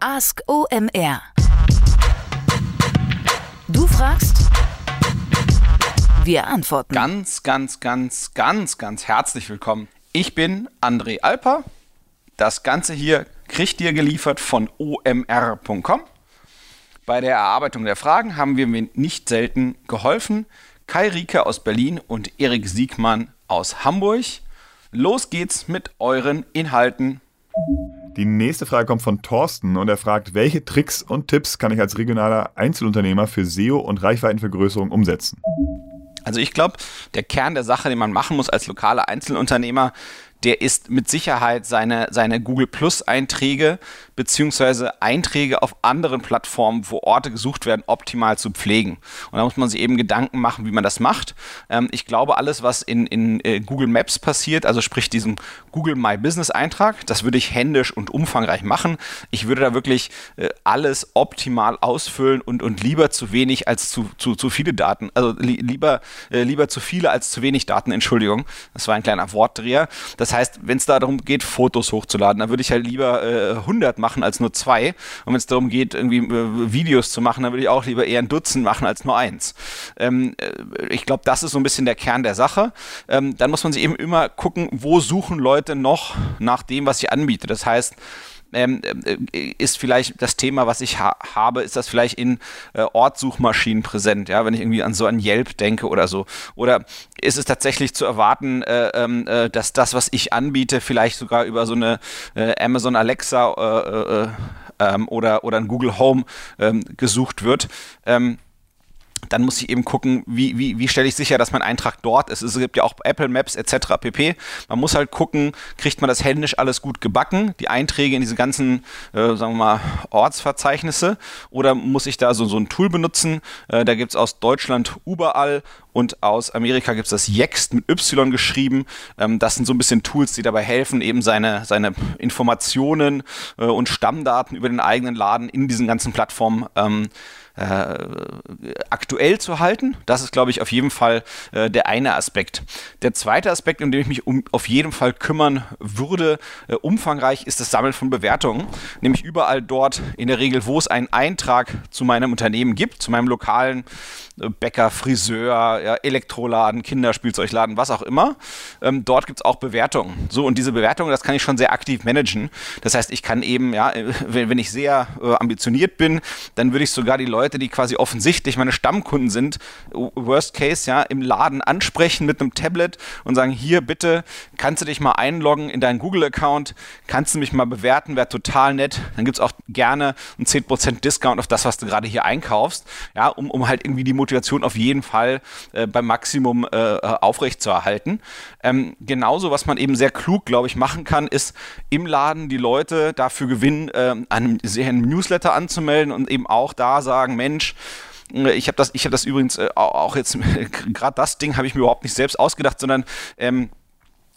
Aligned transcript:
Ask 0.00 0.40
OMR. 0.46 1.20
Du 3.68 3.86
fragst, 3.86 4.50
wir 6.24 6.46
antworten. 6.46 6.94
Ganz, 6.94 7.42
ganz, 7.42 7.80
ganz, 7.80 8.32
ganz, 8.34 8.78
ganz 8.78 9.08
herzlich 9.08 9.50
willkommen. 9.50 9.88
Ich 10.12 10.34
bin 10.34 10.68
André 10.80 11.20
Alper. 11.20 11.64
Das 12.36 12.62
Ganze 12.62 12.94
hier 12.94 13.26
kriegt 13.48 13.80
ihr 13.80 13.92
geliefert 13.92 14.40
von 14.40 14.70
omr.com. 14.78 16.02
Bei 17.04 17.20
der 17.20 17.32
Erarbeitung 17.32 17.84
der 17.84 17.96
Fragen 17.96 18.36
haben 18.36 18.56
wir 18.56 18.66
mir 18.66 18.88
nicht 18.94 19.28
selten 19.28 19.76
geholfen. 19.86 20.46
Kai 20.86 21.08
Rieke 21.08 21.44
aus 21.44 21.62
Berlin 21.62 22.00
und 22.06 22.40
Erik 22.40 22.68
Siegmann 22.68 23.32
aus 23.48 23.84
Hamburg. 23.84 24.24
Los 24.92 25.30
geht's 25.30 25.68
mit 25.68 25.92
euren 26.00 26.44
Inhalten. 26.52 27.20
Die 28.16 28.24
nächste 28.24 28.66
Frage 28.66 28.86
kommt 28.86 29.02
von 29.02 29.22
Thorsten 29.22 29.76
und 29.76 29.88
er 29.88 29.96
fragt, 29.96 30.34
welche 30.34 30.64
Tricks 30.64 31.00
und 31.00 31.28
Tipps 31.28 31.58
kann 31.58 31.70
ich 31.70 31.78
als 31.78 31.96
regionaler 31.96 32.50
Einzelunternehmer 32.56 33.28
für 33.28 33.44
SEO 33.44 33.78
und 33.78 34.02
Reichweitenvergrößerung 34.02 34.90
umsetzen? 34.90 35.40
Also 36.24 36.40
ich 36.40 36.52
glaube, 36.52 36.74
der 37.14 37.22
Kern 37.22 37.54
der 37.54 37.62
Sache, 37.62 37.88
den 37.88 37.98
man 37.98 38.10
machen 38.10 38.36
muss 38.36 38.50
als 38.50 38.66
lokaler 38.66 39.08
Einzelunternehmer, 39.08 39.92
der 40.42 40.60
ist 40.60 40.90
mit 40.90 41.08
Sicherheit 41.08 41.66
seine, 41.66 42.08
seine 42.10 42.40
Google 42.40 42.66
Plus 42.66 43.02
Einträge 43.02 43.78
beziehungsweise 44.20 45.00
Einträge 45.00 45.62
auf 45.62 45.74
anderen 45.80 46.20
Plattformen, 46.20 46.82
wo 46.90 47.00
Orte 47.02 47.30
gesucht 47.30 47.64
werden, 47.64 47.82
optimal 47.86 48.36
zu 48.36 48.50
pflegen. 48.50 48.98
Und 49.30 49.38
da 49.38 49.44
muss 49.44 49.56
man 49.56 49.70
sich 49.70 49.80
eben 49.80 49.96
Gedanken 49.96 50.40
machen, 50.40 50.66
wie 50.66 50.72
man 50.72 50.84
das 50.84 51.00
macht. 51.00 51.34
Ähm, 51.70 51.88
ich 51.90 52.04
glaube, 52.04 52.36
alles, 52.36 52.62
was 52.62 52.82
in, 52.82 53.06
in 53.06 53.40
äh, 53.44 53.60
Google 53.60 53.86
Maps 53.86 54.18
passiert, 54.18 54.66
also 54.66 54.82
sprich 54.82 55.08
diesen 55.08 55.36
Google 55.72 55.94
My 55.94 56.18
Business 56.18 56.50
Eintrag, 56.50 57.06
das 57.06 57.24
würde 57.24 57.38
ich 57.38 57.54
händisch 57.54 57.96
und 57.96 58.10
umfangreich 58.10 58.62
machen. 58.62 58.98
Ich 59.30 59.48
würde 59.48 59.62
da 59.62 59.72
wirklich 59.72 60.10
äh, 60.36 60.50
alles 60.64 61.12
optimal 61.14 61.78
ausfüllen 61.80 62.42
und, 62.42 62.62
und 62.62 62.82
lieber 62.82 63.08
zu 63.08 63.32
wenig 63.32 63.68
als 63.68 63.88
zu, 63.88 64.10
zu, 64.18 64.34
zu 64.34 64.50
viele 64.50 64.74
Daten, 64.74 65.08
also 65.14 65.32
li 65.38 65.56
lieber, 65.62 66.02
äh, 66.30 66.42
lieber 66.42 66.68
zu 66.68 66.80
viele 66.80 67.08
als 67.08 67.30
zu 67.30 67.40
wenig 67.40 67.64
Daten, 67.64 67.90
Entschuldigung. 67.90 68.44
Das 68.74 68.86
war 68.86 68.96
ein 68.96 69.02
kleiner 69.02 69.32
Wortdreher. 69.32 69.88
Das 70.18 70.34
heißt, 70.34 70.60
wenn 70.60 70.76
es 70.76 70.84
da 70.84 70.98
darum 70.98 71.24
geht, 71.24 71.42
Fotos 71.42 71.90
hochzuladen, 71.92 72.40
dann 72.40 72.50
würde 72.50 72.60
ich 72.60 72.70
halt 72.70 72.86
lieber 72.86 73.22
äh, 73.22 73.52
100 73.52 73.98
machen 73.98 74.09
machen 74.10 74.24
als 74.24 74.40
nur 74.40 74.52
zwei. 74.52 74.88
Und 75.24 75.32
wenn 75.32 75.36
es 75.36 75.46
darum 75.46 75.68
geht, 75.68 75.94
irgendwie 75.94 76.18
äh, 76.18 76.72
Videos 76.72 77.10
zu 77.10 77.20
machen, 77.20 77.44
dann 77.44 77.52
würde 77.52 77.62
ich 77.62 77.68
auch 77.68 77.84
lieber 77.86 78.04
eher 78.06 78.18
ein 78.18 78.28
Dutzend 78.28 78.64
machen 78.64 78.86
als 78.86 79.04
nur 79.04 79.16
eins. 79.16 79.54
Ähm, 79.98 80.34
äh, 80.38 80.86
ich 80.90 81.06
glaube, 81.06 81.22
das 81.24 81.42
ist 81.42 81.52
so 81.52 81.58
ein 81.58 81.62
bisschen 81.62 81.84
der 81.84 81.94
Kern 81.94 82.22
der 82.22 82.34
Sache. 82.34 82.72
Ähm, 83.08 83.36
dann 83.36 83.50
muss 83.50 83.62
man 83.62 83.72
sich 83.72 83.82
eben 83.82 83.94
immer 83.94 84.28
gucken, 84.28 84.68
wo 84.72 85.00
suchen 85.00 85.38
Leute 85.38 85.76
noch 85.76 86.16
nach 86.38 86.62
dem, 86.62 86.86
was 86.86 87.02
ich 87.02 87.12
anbiete. 87.12 87.46
Das 87.46 87.64
heißt, 87.64 87.94
ähm, 88.52 88.82
äh, 89.04 89.54
ist 89.58 89.78
vielleicht 89.78 90.20
das 90.20 90.36
Thema, 90.36 90.66
was 90.66 90.80
ich 90.80 90.98
ha 90.98 91.16
habe, 91.34 91.62
ist 91.62 91.76
das 91.76 91.88
vielleicht 91.88 92.18
in 92.18 92.38
äh, 92.72 92.82
Ortsuchmaschinen 92.92 93.82
präsent, 93.82 94.28
ja, 94.28 94.44
wenn 94.44 94.54
ich 94.54 94.60
irgendwie 94.60 94.82
an 94.82 94.94
so 94.94 95.06
ein 95.06 95.18
Yelp 95.18 95.56
denke 95.56 95.88
oder 95.88 96.08
so. 96.08 96.26
Oder 96.54 96.84
ist 97.20 97.38
es 97.38 97.44
tatsächlich 97.44 97.94
zu 97.94 98.04
erwarten, 98.04 98.62
äh, 98.62 98.88
ähm, 98.94 99.26
äh, 99.26 99.50
dass 99.50 99.72
das, 99.72 99.94
was 99.94 100.08
ich 100.10 100.32
anbiete, 100.32 100.80
vielleicht 100.80 101.16
sogar 101.16 101.44
über 101.44 101.66
so 101.66 101.74
eine 101.74 102.00
äh, 102.34 102.54
Amazon 102.62 102.96
Alexa 102.96 103.52
äh, 103.52 104.28
ähm, 104.80 105.08
oder, 105.08 105.44
oder 105.44 105.58
ein 105.58 105.68
Google 105.68 105.98
Home 105.98 106.24
ähm, 106.58 106.84
gesucht 106.96 107.42
wird? 107.42 107.68
Ähm, 108.06 108.38
dann 109.28 109.42
muss 109.42 109.60
ich 109.60 109.68
eben 109.68 109.84
gucken, 109.84 110.22
wie, 110.26 110.58
wie, 110.58 110.78
wie 110.78 110.88
stelle 110.88 111.08
ich 111.08 111.14
sicher, 111.14 111.38
dass 111.38 111.52
mein 111.52 111.62
Eintrag 111.62 112.02
dort 112.02 112.30
ist. 112.30 112.42
Es 112.42 112.58
gibt 112.58 112.76
ja 112.76 112.82
auch 112.82 112.94
Apple 113.04 113.28
Maps 113.28 113.56
etc. 113.56 113.98
pp. 114.00 114.36
Man 114.68 114.78
muss 114.78 114.94
halt 114.94 115.10
gucken, 115.10 115.52
kriegt 115.76 116.00
man 116.00 116.08
das 116.08 116.24
händisch 116.24 116.58
alles 116.58 116.82
gut 116.82 117.00
gebacken, 117.00 117.54
die 117.60 117.68
Einträge 117.68 118.16
in 118.16 118.22
diese 118.22 118.34
ganzen, 118.34 118.84
äh, 119.12 119.36
sagen 119.36 119.52
wir 119.52 119.64
mal, 119.64 119.80
Ortsverzeichnisse 120.10 121.18
oder 121.50 121.74
muss 121.74 122.06
ich 122.06 122.16
da 122.16 122.34
so, 122.34 122.44
so 122.44 122.58
ein 122.58 122.68
Tool 122.68 122.88
benutzen? 122.88 123.40
Äh, 123.68 123.84
da 123.84 123.94
gibt 123.94 124.12
es 124.12 124.16
aus 124.16 124.40
Deutschland 124.40 124.96
überall 125.06 125.62
und 125.92 126.22
aus 126.22 126.50
Amerika 126.50 126.94
gibt 126.94 127.06
es 127.06 127.10
das 127.10 127.28
Yext 127.28 127.74
mit 127.74 127.88
Y 127.90 128.30
geschrieben. 128.30 128.86
Ähm, 129.18 129.38
das 129.38 129.54
sind 129.54 129.66
so 129.66 129.74
ein 129.74 129.78
bisschen 129.78 130.02
Tools, 130.02 130.32
die 130.32 130.42
dabei 130.42 130.62
helfen, 130.62 131.00
eben 131.00 131.22
seine, 131.22 131.64
seine 131.64 131.92
Informationen 132.18 133.22
äh, 133.58 133.64
und 133.64 133.88
Stammdaten 133.88 134.56
über 134.56 134.68
den 134.68 134.80
eigenen 134.80 135.14
Laden 135.14 135.48
in 135.48 135.68
diesen 135.68 135.86
ganzen 135.86 136.12
Plattformen 136.12 136.66
ähm, 136.76 137.08
äh, 137.60 138.72
aktuell 138.88 139.38
zu 139.38 139.58
halten. 139.58 139.96
Das 140.06 140.22
ist, 140.22 140.32
glaube 140.32 140.50
ich, 140.50 140.62
auf 140.62 140.72
jeden 140.72 140.90
Fall 140.90 141.22
äh, 141.52 141.70
der 141.70 141.86
eine 141.86 142.14
Aspekt. 142.14 142.62
Der 143.02 143.12
zweite 143.12 143.50
Aspekt, 143.50 143.82
um 143.82 143.92
den 143.92 144.00
ich 144.00 144.06
mich 144.06 144.26
um, 144.26 144.44
auf 144.50 144.68
jeden 144.68 144.92
Fall 144.92 145.12
kümmern 145.12 145.64
würde, 145.78 146.38
äh, 146.68 146.74
umfangreich, 146.74 147.46
ist 147.46 147.60
das 147.60 147.70
Sammeln 147.70 147.92
von 147.92 148.08
Bewertungen. 148.08 148.66
Nämlich 149.02 149.22
überall 149.22 149.60
dort, 149.60 150.00
in 150.16 150.28
der 150.28 150.38
Regel, 150.38 150.64
wo 150.64 150.78
es 150.78 150.88
einen 150.88 151.08
Eintrag 151.12 151.70
zu 151.90 152.04
meinem 152.04 152.30
Unternehmen 152.32 152.74
gibt, 152.74 153.02
zu 153.02 153.10
meinem 153.10 153.28
lokalen 153.28 153.84
äh, 154.40 154.48
Bäcker, 154.48 154.90
Friseur, 154.90 155.80
ja, 155.80 155.94
Elektroladen, 155.96 156.82
Kinderspielzeugladen, 156.82 157.76
was 157.76 157.90
auch 157.90 158.02
immer. 158.02 158.36
Ähm, 158.80 159.04
dort 159.04 159.26
gibt 159.26 159.40
es 159.40 159.44
auch 159.44 159.56
Bewertungen. 159.56 160.28
So, 160.30 160.46
und 160.46 160.56
diese 160.56 160.72
Bewertungen, 160.72 161.10
das 161.10 161.22
kann 161.22 161.34
ich 161.34 161.42
schon 161.42 161.58
sehr 161.58 161.72
aktiv 161.72 162.04
managen. 162.04 162.48
Das 162.80 162.94
heißt, 162.94 163.10
ich 163.10 163.22
kann 163.22 163.42
eben, 163.42 163.74
ja, 163.74 163.90
äh, 163.90 164.06
wenn, 164.26 164.48
wenn 164.48 164.58
ich 164.58 164.70
sehr 164.70 165.08
äh, 165.22 165.34
ambitioniert 165.34 165.98
bin, 165.98 166.20
dann 166.54 166.72
würde 166.72 166.84
ich 166.84 166.90
sogar 166.90 167.18
die 167.18 167.26
Leute 167.26 167.49
Leute, 167.50 167.58
die 167.58 167.68
quasi 167.68 167.96
offensichtlich 167.96 168.56
meine 168.56 168.70
Stammkunden 168.70 169.28
sind, 169.28 169.58
worst 169.90 170.54
case, 170.54 170.88
ja, 170.88 171.02
im 171.02 171.20
Laden 171.20 171.62
ansprechen 171.62 172.24
mit 172.24 172.40
einem 172.40 172.54
Tablet 172.54 172.96
und 173.24 173.34
sagen, 173.34 173.50
hier 173.50 173.80
bitte, 173.80 174.22
kannst 174.56 174.82
du 174.82 174.86
dich 174.86 175.00
mal 175.00 175.12
einloggen 175.12 175.68
in 175.68 175.80
deinen 175.80 175.98
Google-Account, 175.98 176.76
kannst 177.08 177.34
du 177.34 177.40
mich 177.40 177.52
mal 177.52 177.64
bewerten, 177.64 178.14
wäre 178.14 178.28
total 178.28 178.74
nett. 178.74 179.00
Dann 179.16 179.24
gibt 179.24 179.38
es 179.38 179.40
auch 179.40 179.50
gerne 179.68 180.14
einen 180.38 180.46
10% 180.46 181.00
Discount 181.00 181.40
auf 181.40 181.48
das, 181.48 181.64
was 181.64 181.76
du 181.76 181.86
gerade 181.86 182.06
hier 182.06 182.24
einkaufst, 182.24 182.86
ja, 183.16 183.26
um, 183.26 183.50
um 183.50 183.66
halt 183.66 183.84
irgendwie 183.84 184.04
die 184.04 184.12
Motivation 184.12 184.62
auf 184.62 184.76
jeden 184.76 185.02
Fall 185.02 185.40
äh, 185.72 185.88
beim 185.88 186.06
Maximum 186.06 186.68
äh, 186.70 186.76
aufrechtzuerhalten. 186.76 188.20
Ähm, 188.62 188.94
genauso, 189.00 189.50
was 189.50 189.66
man 189.66 189.76
eben 189.76 189.96
sehr 189.96 190.12
klug, 190.12 190.46
glaube 190.46 190.68
ich, 190.68 190.76
machen 190.76 191.02
kann, 191.02 191.26
ist 191.26 191.56
im 191.88 192.06
Laden 192.06 192.48
die 192.48 192.58
Leute 192.58 193.12
dafür 193.12 193.48
gewinnen, 193.48 193.88
äh, 193.88 194.14
einen, 194.28 194.60
einen 194.62 195.00
Newsletter 195.00 195.52
anzumelden 195.52 196.12
und 196.12 196.30
eben 196.30 196.46
auch 196.46 196.72
da 196.74 197.02
sagen, 197.02 197.39
Mensch, 197.40 197.74
äh, 198.34 198.52
ich 198.52 198.68
habe 198.68 198.76
das, 198.76 198.92
habe 198.94 199.10
das 199.10 199.24
übrigens 199.24 199.56
äh, 199.58 199.68
auch 199.74 200.16
jetzt 200.16 200.38
gerade 200.92 201.14
das 201.14 201.38
Ding 201.38 201.56
habe 201.56 201.66
ich 201.66 201.74
mir 201.74 201.80
überhaupt 201.80 202.04
nicht 202.04 202.14
selbst 202.14 202.38
ausgedacht, 202.38 202.78
sondern 202.78 203.04
ähm, 203.38 203.70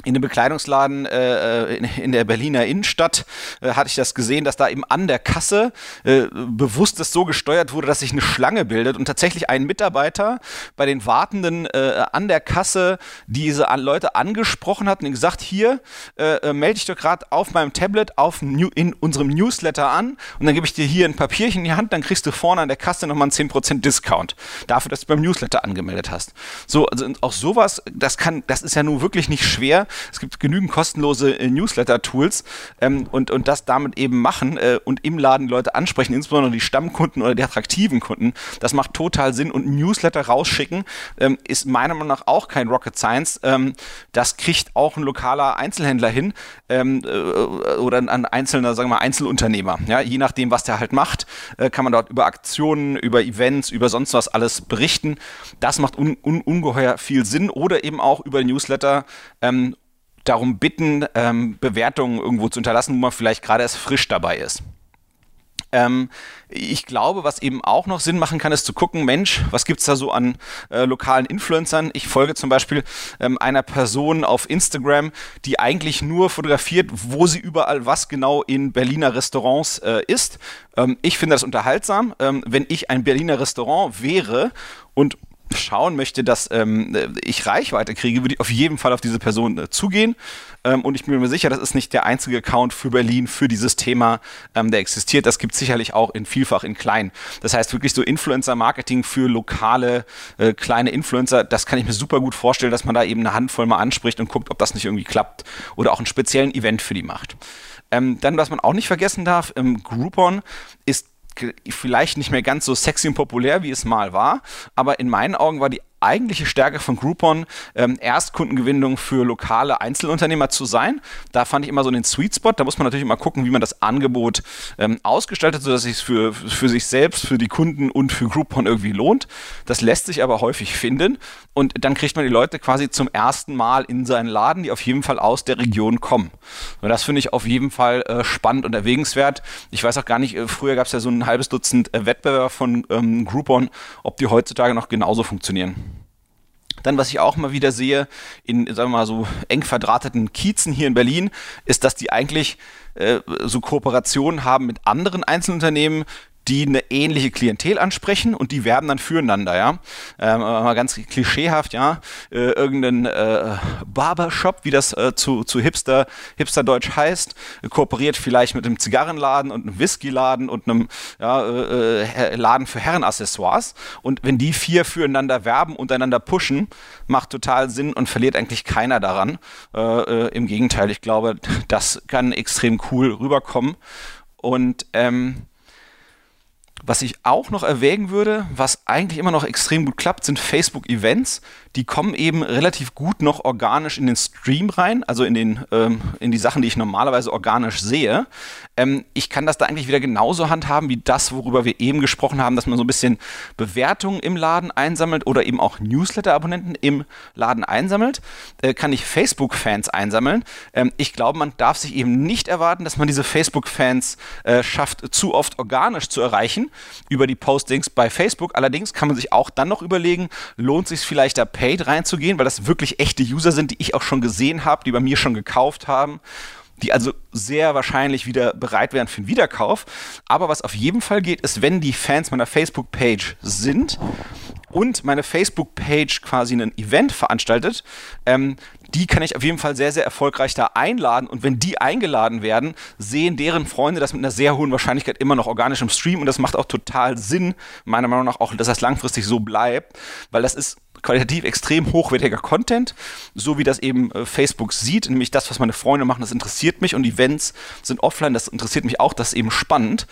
in 0.06 0.14
dem 0.14 0.22
Bekleidungsladen 0.22 1.06
äh, 1.06 1.64
äh, 1.64 1.78
in, 1.78 1.86
in, 1.86 2.12
der 2.12 2.26
Berliner 2.26 2.66
Innenstadt 2.66 3.26
äh, 3.62 3.72
hatte 3.74 3.88
ich 3.88 3.96
das 3.96 4.14
gesehen, 4.14 4.44
dass 4.44 4.58
da 4.58 4.68
eben 4.68 4.84
an 4.86 5.08
der 5.08 5.20
Kasse 5.20 5.72
äh, 6.04 6.24
bewusst 6.32 7.00
es 7.00 7.12
so 7.12 7.26
gesteuert 7.26 7.72
wurde, 7.74 7.88
dass 7.88 8.02
sich 8.02 8.12
eine 8.12 8.22
Schlange 8.22 8.66
bildet 8.66 8.98
und 8.98 9.06
tatsächlich 9.06 9.50
ein 9.50 9.64
Mitarbeiter 9.64 10.40
bei 10.76 10.86
den 10.86 11.06
Wartenden 11.06 11.68
äh, 11.68 12.06
an 12.12 12.28
der 12.28 12.42
Kasse 12.42 12.98
diese 13.28 13.68
Leute 13.78 14.16
angesprochen 14.16 14.90
hat 14.90 15.04
und 15.04 15.12
gesagt, 15.12 15.42
hier 15.42 15.80
äh, 16.18 16.36
äh 16.38 16.54
melde 16.54 16.76
dich 16.76 16.86
doch 16.86 16.96
gerade 16.96 17.26
auf 17.32 17.54
meinem 17.54 17.74
Tablet 17.74 18.18
auf 18.18 18.42
New, 18.42 18.70
in 18.76 18.94
unserem 18.94 19.28
Newsletter 19.28 19.90
an 19.90 20.18
und 20.40 20.46
dann 20.46 20.54
gebe 20.54 20.66
ich 20.66 20.74
dir 20.74 20.86
hier 20.86 21.06
ein 21.06 21.16
Papierchen 21.16 21.60
in 21.60 21.66
die 21.66 21.74
Hand, 21.74 21.94
dann 21.94 22.02
kriegst 22.02 22.26
du 22.26 22.32
vorne 22.32 22.62
an 22.62 22.68
der 22.68 22.78
Kasse 22.78 23.08
nochmal 23.08 23.30
einen 23.32 23.50
10% 23.50 23.82
Discount 23.82 24.36
dafür, 24.68 24.90
dass 24.90 25.02
du 25.02 25.08
beim 25.08 25.22
Newsletter 25.22 25.64
angemeldet 25.64 26.12
hast. 26.12 26.34
So, 26.68 26.86
also 26.88 27.08
auch 27.22 27.32
sowas, 27.32 27.82
das 27.92 28.18
kann, 28.18 28.44
das 28.48 28.62
ist 28.62 28.76
ja 28.76 28.84
nun 28.84 29.02
wirklich 29.02 29.30
nicht 29.30 29.46
schwer 29.46 29.88
Es 30.12 30.20
gibt 30.20 30.40
genügend 30.40 30.72
kostenlose 30.72 31.40
äh, 31.40 31.48
Newsletter-Tools 31.48 32.44
ähm, 32.82 33.08
und, 33.12 33.32
und 33.32 33.48
das 33.48 33.66
damit 33.66 33.98
eben 33.98 34.22
machen 34.22 34.58
äh, 34.58 34.80
und 34.84 35.04
im 35.06 35.18
Laden 35.18 35.48
Leute 35.48 35.76
ansprechen, 35.76 36.14
insbesondere 36.14 36.52
die 36.52 36.60
Stammkunden 36.60 37.22
oder 37.22 37.36
die 37.36 37.44
attraktiven 37.44 38.00
Kunden. 38.00 38.34
Das 38.60 38.74
macht 38.74 38.94
total 38.94 39.34
Sinn 39.34 39.52
und 39.52 39.68
Newsletter 39.68 40.22
rausschicken 40.22 40.84
ähm, 41.18 41.38
ist 41.48 41.66
meiner 41.66 41.94
Meinung 41.94 42.08
nach 42.08 42.28
auch 42.28 42.48
kein 42.48 42.68
Rocket 42.68 42.98
Science. 42.98 43.40
Ähm, 43.44 43.74
das 44.12 44.38
kriegt 44.38 44.76
auch 44.76 44.98
ein 44.98 45.04
lokaler 45.04 45.58
Einzelhändler 45.58 46.10
hin 46.10 46.34
ähm, 46.70 47.02
äh, 47.06 47.08
oder 47.78 47.98
ein 47.98 48.26
einzelner, 48.26 48.74
sagen 48.76 48.90
wir 48.90 48.96
mal, 48.96 49.02
Einzelunternehmer. 49.02 49.80
Ja, 49.88 50.00
je 50.02 50.18
nachdem, 50.18 50.52
was 50.52 50.64
der 50.64 50.80
halt 50.80 50.94
macht, 50.94 51.26
äh, 51.58 51.70
kann 51.70 51.84
man 51.84 51.94
dort 51.94 52.10
über 52.10 52.26
Aktionen, 52.26 52.96
über 52.96 53.22
Events, 53.22 53.70
über 53.70 53.90
sonst 53.90 54.14
was 54.14 54.28
alles 54.28 54.62
berichten. 54.62 55.18
Das 55.60 55.80
macht 55.80 55.98
un 55.98 56.18
un 56.24 56.42
ungeheuer 56.42 56.98
viel 56.98 57.26
Sinn 57.26 57.50
oder 57.50 57.84
eben 57.84 58.00
auch 58.00 58.22
über 58.26 58.44
Newsletter 58.44 59.06
ähm, 59.42 59.76
darum 60.24 60.60
bitten, 60.60 61.06
ähm, 61.16 61.58
Bewertungen 61.60 62.20
irgendwo 62.20 62.50
zu 62.50 62.58
hinterlassen, 62.58 62.94
wo 62.94 63.00
man 63.00 63.12
vielleicht 63.12 63.44
gerade 63.44 63.64
erst 63.64 63.78
frisch 63.78 64.08
dabei 64.08 64.38
ist. 64.38 64.64
Ähm, 65.74 66.10
ich 66.50 66.86
glaube, 66.86 67.24
was 67.24 67.42
eben 67.42 67.64
auch 67.64 67.88
noch 67.88 68.00
Sinn 68.00 68.20
machen 68.20 68.38
kann, 68.38 68.52
ist 68.52 68.66
zu 68.66 68.74
gucken, 68.74 69.06
Mensch, 69.06 69.42
was 69.50 69.66
gibt 69.66 69.80
es 69.80 69.88
da 69.88 69.96
so 69.96 70.12
an 70.12 70.38
äh, 70.70 70.86
lokalen 70.86 71.26
Influencern? 71.26 71.90
Ich 71.94 72.08
folge 72.08 72.36
zum 72.36 72.50
Beispiel 72.50 72.84
ähm, 73.20 73.40
einer 73.40 73.64
Person 73.64 74.24
auf 74.24 74.48
Instagram, 74.50 75.12
die 75.46 75.60
eigentlich 75.60 76.04
nur 76.04 76.30
fotografiert, 76.30 76.92
wo 76.92 77.26
sie 77.26 77.40
überall 77.40 77.88
was 77.88 78.08
genau 78.08 78.44
in 78.44 78.72
Berliner 78.72 79.16
Restaurants 79.16 79.80
äh, 79.80 80.04
isst. 80.08 80.38
Ähm, 80.78 80.98
ich 81.02 81.18
finde 81.18 81.34
das 81.34 81.44
unterhaltsam. 81.44 82.14
Ähm, 82.20 82.44
wenn 82.46 82.68
ich 82.70 82.92
ein 82.92 83.04
Berliner 83.04 83.40
Restaurant 83.40 84.04
wäre 84.04 84.52
und 84.94 85.18
schauen 85.58 85.96
möchte, 85.96 86.24
dass 86.24 86.50
ähm, 86.52 86.96
ich 87.24 87.46
Reichweite 87.46 87.94
kriege, 87.94 88.22
würde 88.22 88.36
ich 88.36 88.40
auf 88.40 88.50
jeden 88.50 88.78
Fall 88.78 88.94
auf 88.94 89.02
diese 89.02 89.20
Person 89.20 89.58
äh, 89.58 89.70
zugehen. 89.70 90.16
Ähm, 90.64 90.82
und 90.82 90.96
ich 90.96 91.06
bin 91.06 91.20
mir 91.20 91.28
sicher, 91.28 91.50
das 91.50 91.60
ist 91.60 91.76
nicht 91.76 91.94
der 91.94 92.06
einzige 92.06 92.38
Account 92.38 92.74
für 92.74 92.90
Berlin, 92.90 93.28
für 93.28 93.48
dieses 93.48 93.76
Thema, 93.76 94.22
ähm, 94.56 94.72
der 94.72 94.80
existiert. 94.80 95.26
Das 95.26 95.40
gibt 95.40 95.54
es 95.54 95.60
sicherlich 95.60 95.94
auch 95.94 96.12
in 96.12 96.26
vielfach 96.26 96.64
in 96.64 96.76
klein. 96.76 97.12
Das 97.42 97.54
heißt 97.54 97.74
wirklich 97.74 97.94
so 97.94 98.02
Influencer-Marketing 98.02 99.04
für 99.04 99.28
lokale, 99.28 100.06
äh, 100.38 100.54
kleine 100.54 100.92
Influencer, 100.92 101.44
das 101.44 101.66
kann 101.66 101.80
ich 101.80 101.86
mir 101.86 101.94
super 101.94 102.20
gut 102.20 102.36
vorstellen, 102.36 102.72
dass 102.72 102.86
man 102.86 102.96
da 102.96 103.04
eben 103.04 103.22
eine 103.22 103.34
Handvoll 103.34 103.66
mal 103.66 103.78
anspricht 103.78 104.20
und 104.20 104.30
guckt, 104.30 104.50
ob 104.50 104.58
das 104.58 104.74
nicht 104.74 104.86
irgendwie 104.86 105.04
klappt 105.04 105.44
oder 105.76 105.92
auch 105.92 106.00
einen 106.00 106.06
speziellen 106.06 106.54
Event 106.54 106.82
für 106.82 106.94
die 106.94 107.04
macht. 107.04 107.36
Ähm, 107.92 108.20
dann, 108.20 108.38
was 108.38 108.50
man 108.50 108.60
auch 108.60 108.74
nicht 108.74 108.88
vergessen 108.88 109.24
darf, 109.24 109.54
ähm, 109.56 109.84
Groupon 109.84 110.42
ist 110.86 111.13
vielleicht 111.70 112.18
nicht 112.18 112.32
mehr 112.32 112.42
ganz 112.42 112.66
so 112.66 112.76
sexy 112.76 113.08
und 113.08 113.14
populär, 113.14 113.64
wie 113.64 113.72
es 113.72 113.86
mal 113.86 114.14
war, 114.14 114.42
aber 114.76 115.00
in 115.00 115.10
meinen 115.10 115.36
Augen 115.36 115.60
war 115.60 115.70
die 115.70 115.82
eigentliche 116.04 116.46
Stärke 116.46 116.80
von 116.80 116.96
Groupon, 116.96 117.46
ähm, 117.76 117.98
Erstkundengewinnung 118.00 118.98
für 118.98 119.26
lokale 119.26 119.82
Einzelunternehmer 119.82 120.50
zu 120.50 120.66
sein. 120.66 121.02
Da 121.32 121.46
fand 121.46 121.66
ich 121.66 121.70
immer 121.70 121.84
so 121.84 121.92
den 121.92 122.04
Sweet 122.04 122.36
Spot. 122.36 122.52
Da 122.52 122.64
muss 122.64 122.78
man 122.78 122.86
natürlich 122.86 123.04
immer 123.04 123.18
gucken, 123.18 123.46
wie 123.46 123.50
man 123.50 123.62
das 123.62 123.82
Angebot 123.82 124.44
ähm, 124.78 125.00
ausgestaltet, 125.04 125.62
sodass 125.62 125.86
es 125.86 126.02
für, 126.02 126.34
für 126.34 126.70
sich 126.70 126.86
selbst, 126.86 127.26
für 127.26 127.38
die 127.38 127.48
Kunden 127.48 127.90
und 127.90 128.12
für 128.12 128.28
Groupon 128.28 128.66
irgendwie 128.66 128.92
lohnt. 128.92 129.28
Das 129.66 129.82
lässt 129.82 130.06
sich 130.06 130.24
aber 130.24 130.42
häufig 130.42 130.76
finden. 130.76 131.18
Und 131.54 131.74
dann 131.80 131.94
kriegt 131.94 132.16
man 132.16 132.26
die 132.26 132.32
Leute 132.32 132.60
quasi 132.60 132.90
zum 132.90 133.10
ersten 133.14 133.56
Mal 133.56 133.86
in 133.86 134.06
seinen 134.06 134.28
Laden, 134.28 134.64
die 134.64 134.72
auf 134.72 134.82
jeden 134.82 135.04
Fall 135.04 135.20
aus 135.20 135.46
der 135.46 135.58
Region 135.58 136.00
kommen. 136.00 136.32
Und 136.82 136.90
das 136.90 137.04
finde 137.04 137.20
ich 137.20 137.32
auf 137.32 137.48
jeden 137.48 137.72
Fall 137.72 138.02
äh, 138.02 138.24
spannend 138.24 138.66
und 138.66 138.74
erwägenswert. 138.74 139.44
Ich 139.72 139.84
weiß 139.84 139.98
auch 139.98 140.06
gar 140.06 140.20
nicht, 140.20 140.36
äh, 140.36 140.48
früher 140.48 140.76
gab 140.76 140.88
es 140.88 140.92
ja 140.92 141.00
so 141.00 141.10
ein 141.10 141.26
halbes 141.26 141.50
Dutzend 141.50 141.94
äh, 141.94 142.06
Wettbewerber 142.06 142.50
von 142.50 142.86
ähm, 142.90 143.26
Groupon, 143.26 143.70
ob 144.04 144.18
die 144.18 144.28
heutzutage 144.28 144.74
noch 144.74 144.90
genauso 144.90 145.24
funktionieren. 145.24 145.93
Dann, 146.84 146.98
was 146.98 147.10
ich 147.10 147.20
auch 147.20 147.38
mal 147.38 147.52
wieder 147.52 147.72
sehe, 147.72 148.08
in, 148.44 148.66
sagen 148.68 148.92
wir 148.92 148.98
mal, 148.98 149.06
so 149.06 149.28
eng 149.48 149.64
verdrahteten 149.64 150.32
Kiezen 150.34 150.74
hier 150.74 150.88
in 150.88 150.94
Berlin, 150.94 151.32
ist, 151.66 151.84
dass 151.84 151.96
die 151.96 152.12
eigentlich 152.12 152.58
äh, 152.96 153.20
so 153.44 153.60
Kooperationen 153.62 154.44
haben 154.44 154.66
mit 154.66 154.80
anderen 154.86 155.24
Einzelunternehmen, 155.24 156.06
die 156.48 156.66
eine 156.68 156.92
ähnliche 156.92 157.32
Klientel 157.32 157.80
ansprechen 157.80 158.34
und 158.36 158.52
die 158.52 158.66
werben 158.66 158.88
dann 158.88 159.00
füreinander, 159.00 159.56
ja. 159.56 159.80
Ähm, 160.20 160.42
mal 160.42 160.74
ganz 160.74 160.96
klischeehaft, 160.96 161.74
ja. 161.74 162.02
Äh, 162.32 162.52
irgendein 162.52 163.06
äh, 163.06 163.58
Barbershop, 163.86 164.60
wie 164.64 164.72
das 164.72 164.94
äh, 164.94 165.14
zu, 165.16 165.44
zu 165.44 165.60
Hipster, 165.60 166.06
Hipsterdeutsch 166.38 166.96
heißt, 166.96 167.36
kooperiert 167.70 168.18
vielleicht 168.18 168.56
mit 168.56 168.66
einem 168.66 168.80
Zigarrenladen 168.80 169.52
und 169.52 169.68
einem 169.68 169.80
Whiskyladen 169.80 170.50
und 170.50 170.68
einem 170.68 170.90
ja, 171.20 171.46
äh, 171.46 172.04
äh, 172.04 172.36
Laden 172.36 172.68
für 172.68 172.80
Herrenaccessoires. 172.80 173.74
Und 174.02 174.20
wenn 174.24 174.38
die 174.38 174.54
vier 174.54 174.86
füreinander 174.86 175.46
werben, 175.46 175.76
untereinander 175.76 176.20
pushen, 176.20 176.68
macht 177.08 177.30
total 177.30 177.70
Sinn 177.70 177.94
und 177.94 178.10
verliert 178.10 178.36
eigentlich 178.36 178.64
keiner 178.64 179.00
daran. 179.00 179.40
Äh, 179.74 180.28
Im 180.30 180.48
Gegenteil, 180.48 180.92
ich 180.92 181.02
glaube, 181.02 181.36
das 181.68 182.02
kann 182.08 182.32
extrem 182.34 182.82
cool 182.92 183.14
rüberkommen. 183.14 183.76
Und 184.38 184.86
ähm, 184.92 185.48
was 186.86 187.02
ich 187.02 187.16
auch 187.24 187.50
noch 187.50 187.64
erwägen 187.64 188.10
würde, 188.10 188.46
was 188.54 188.86
eigentlich 188.86 189.18
immer 189.18 189.32
noch 189.32 189.46
extrem 189.46 189.86
gut 189.86 189.98
klappt, 189.98 190.26
sind 190.26 190.38
Facebook-Events 190.38 191.42
die 191.76 191.86
kommen 191.86 192.14
eben 192.14 192.44
relativ 192.44 192.94
gut 192.94 193.22
noch 193.22 193.44
organisch 193.44 193.98
in 193.98 194.06
den 194.06 194.16
Stream 194.16 194.70
rein, 194.70 195.04
also 195.04 195.24
in, 195.24 195.34
den, 195.34 195.66
ähm, 195.72 196.02
in 196.20 196.32
die 196.32 196.38
Sachen, 196.38 196.62
die 196.62 196.68
ich 196.68 196.78
normalerweise 196.78 197.34
organisch 197.34 197.82
sehe. 197.82 198.28
Ähm, 198.78 199.06
ich 199.14 199.30
kann 199.30 199.46
das 199.46 199.58
da 199.58 199.66
eigentlich 199.66 199.88
wieder 199.88 200.00
genauso 200.00 200.50
handhaben 200.50 200.90
wie 200.90 200.98
das, 200.98 201.32
worüber 201.32 201.66
wir 201.66 201.80
eben 201.80 202.02
gesprochen 202.02 202.42
haben, 202.42 202.56
dass 202.56 202.66
man 202.66 202.78
so 202.78 202.84
ein 202.84 202.88
bisschen 202.88 203.18
Bewertungen 203.58 204.20
im 204.20 204.36
Laden 204.36 204.72
einsammelt 204.72 205.28
oder 205.28 205.46
eben 205.46 205.60
auch 205.60 205.80
Newsletter-Abonnenten 205.80 206.76
im 206.82 207.06
Laden 207.36 207.64
einsammelt. 207.64 208.22
Äh, 208.62 208.74
kann 208.74 208.94
ich 208.94 209.06
Facebook-Fans 209.06 209.90
einsammeln. 209.90 210.44
Ähm, 210.74 210.92
ich 210.98 211.14
glaube, 211.14 211.38
man 211.38 211.54
darf 211.58 211.78
sich 211.78 211.96
eben 211.96 212.24
nicht 212.24 212.48
erwarten, 212.48 212.84
dass 212.84 212.98
man 212.98 213.08
diese 213.08 213.24
Facebook-Fans 213.24 214.18
äh, 214.44 214.64
schafft, 214.64 215.14
zu 215.14 215.34
oft 215.34 215.60
organisch 215.60 216.10
zu 216.10 216.22
erreichen 216.22 216.72
über 217.10 217.28
die 217.28 217.36
Postings 217.36 217.90
bei 217.90 218.10
Facebook. 218.10 218.56
Allerdings 218.56 218.94
kann 218.94 219.08
man 219.08 219.16
sich 219.16 219.32
auch 219.32 219.50
dann 219.50 219.68
noch 219.68 219.82
überlegen, 219.82 220.30
lohnt 220.58 220.88
sich 220.88 221.02
vielleicht 221.02 221.38
da 221.38 221.46
Paid 221.46 221.88
reinzugehen, 221.88 222.38
weil 222.38 222.46
das 222.46 222.66
wirklich 222.66 223.00
echte 223.00 223.24
User 223.24 223.52
sind, 223.52 223.72
die 223.72 223.76
ich 223.80 223.94
auch 223.94 224.02
schon 224.02 224.22
gesehen 224.22 224.66
habe, 224.66 224.84
die 224.84 224.92
bei 224.92 225.00
mir 225.00 225.18
schon 225.18 225.34
gekauft 225.34 225.88
haben 225.88 226.20
die 226.84 226.92
also 226.92 227.14
sehr 227.32 227.74
wahrscheinlich 227.74 228.26
wieder 228.26 228.54
bereit 228.54 228.94
wären 228.94 229.08
für 229.08 229.20
einen 229.20 229.28
Wiederkauf. 229.28 229.86
Aber 230.28 230.50
was 230.50 230.62
auf 230.62 230.76
jeden 230.76 231.02
Fall 231.02 231.22
geht, 231.22 231.42
ist, 231.42 231.62
wenn 231.62 231.80
die 231.80 231.94
Fans 231.94 232.30
meiner 232.30 232.46
Facebook-Page 232.46 233.38
sind 233.42 233.98
und 234.70 235.06
meine 235.06 235.24
Facebook-Page 235.24 236.22
quasi 236.22 236.56
ein 236.56 236.78
Event 236.78 237.14
veranstaltet, 237.14 237.84
ähm, 238.26 238.58
die 238.94 239.08
kann 239.08 239.24
ich 239.24 239.36
auf 239.36 239.44
jeden 239.44 239.58
Fall 239.58 239.76
sehr, 239.76 239.92
sehr 239.92 240.04
erfolgreich 240.04 240.54
da 240.54 240.72
einladen. 240.76 241.28
Und 241.28 241.42
wenn 241.42 241.58
die 241.58 241.80
eingeladen 241.80 242.42
werden, 242.42 242.76
sehen 242.98 243.38
deren 243.38 243.66
Freunde 243.66 244.02
das 244.02 244.14
mit 244.14 244.20
einer 244.20 244.32
sehr 244.32 244.58
hohen 244.58 244.72
Wahrscheinlichkeit 244.72 245.18
immer 245.20 245.36
noch 245.36 245.48
organisch 245.48 245.82
im 245.82 245.90
Stream. 245.90 246.20
Und 246.20 246.26
das 246.26 246.38
macht 246.38 246.56
auch 246.56 246.66
total 246.66 247.18
Sinn, 247.18 247.56
meiner 247.86 248.08
Meinung 248.10 248.26
nach 248.26 248.40
auch, 248.40 248.54
dass 248.54 248.68
das 248.68 248.82
langfristig 248.82 249.26
so 249.26 249.40
bleibt, 249.40 249.98
weil 250.32 250.42
das 250.42 250.54
ist 250.54 250.78
qualitativ 251.04 251.44
extrem 251.44 251.94
hochwertiger 251.94 252.38
Content, 252.38 252.96
so 253.36 253.58
wie 253.58 253.64
das 253.64 253.80
eben 253.80 254.12
äh, 254.12 254.26
Facebook 254.26 254.74
sieht, 254.74 255.10
nämlich 255.10 255.32
das, 255.32 255.50
was 255.50 255.60
meine 255.60 255.74
Freunde 255.74 256.06
machen, 256.06 256.22
das 256.22 256.32
interessiert 256.32 256.82
mich 256.82 256.96
und 256.96 257.06
Events 257.06 257.54
sind 257.84 258.02
offline, 258.02 258.34
das 258.34 258.48
interessiert 258.48 258.86
mich 258.86 259.00
auch, 259.00 259.14
das 259.14 259.30
ist 259.30 259.38
eben 259.38 259.52
spannend. 259.52 260.08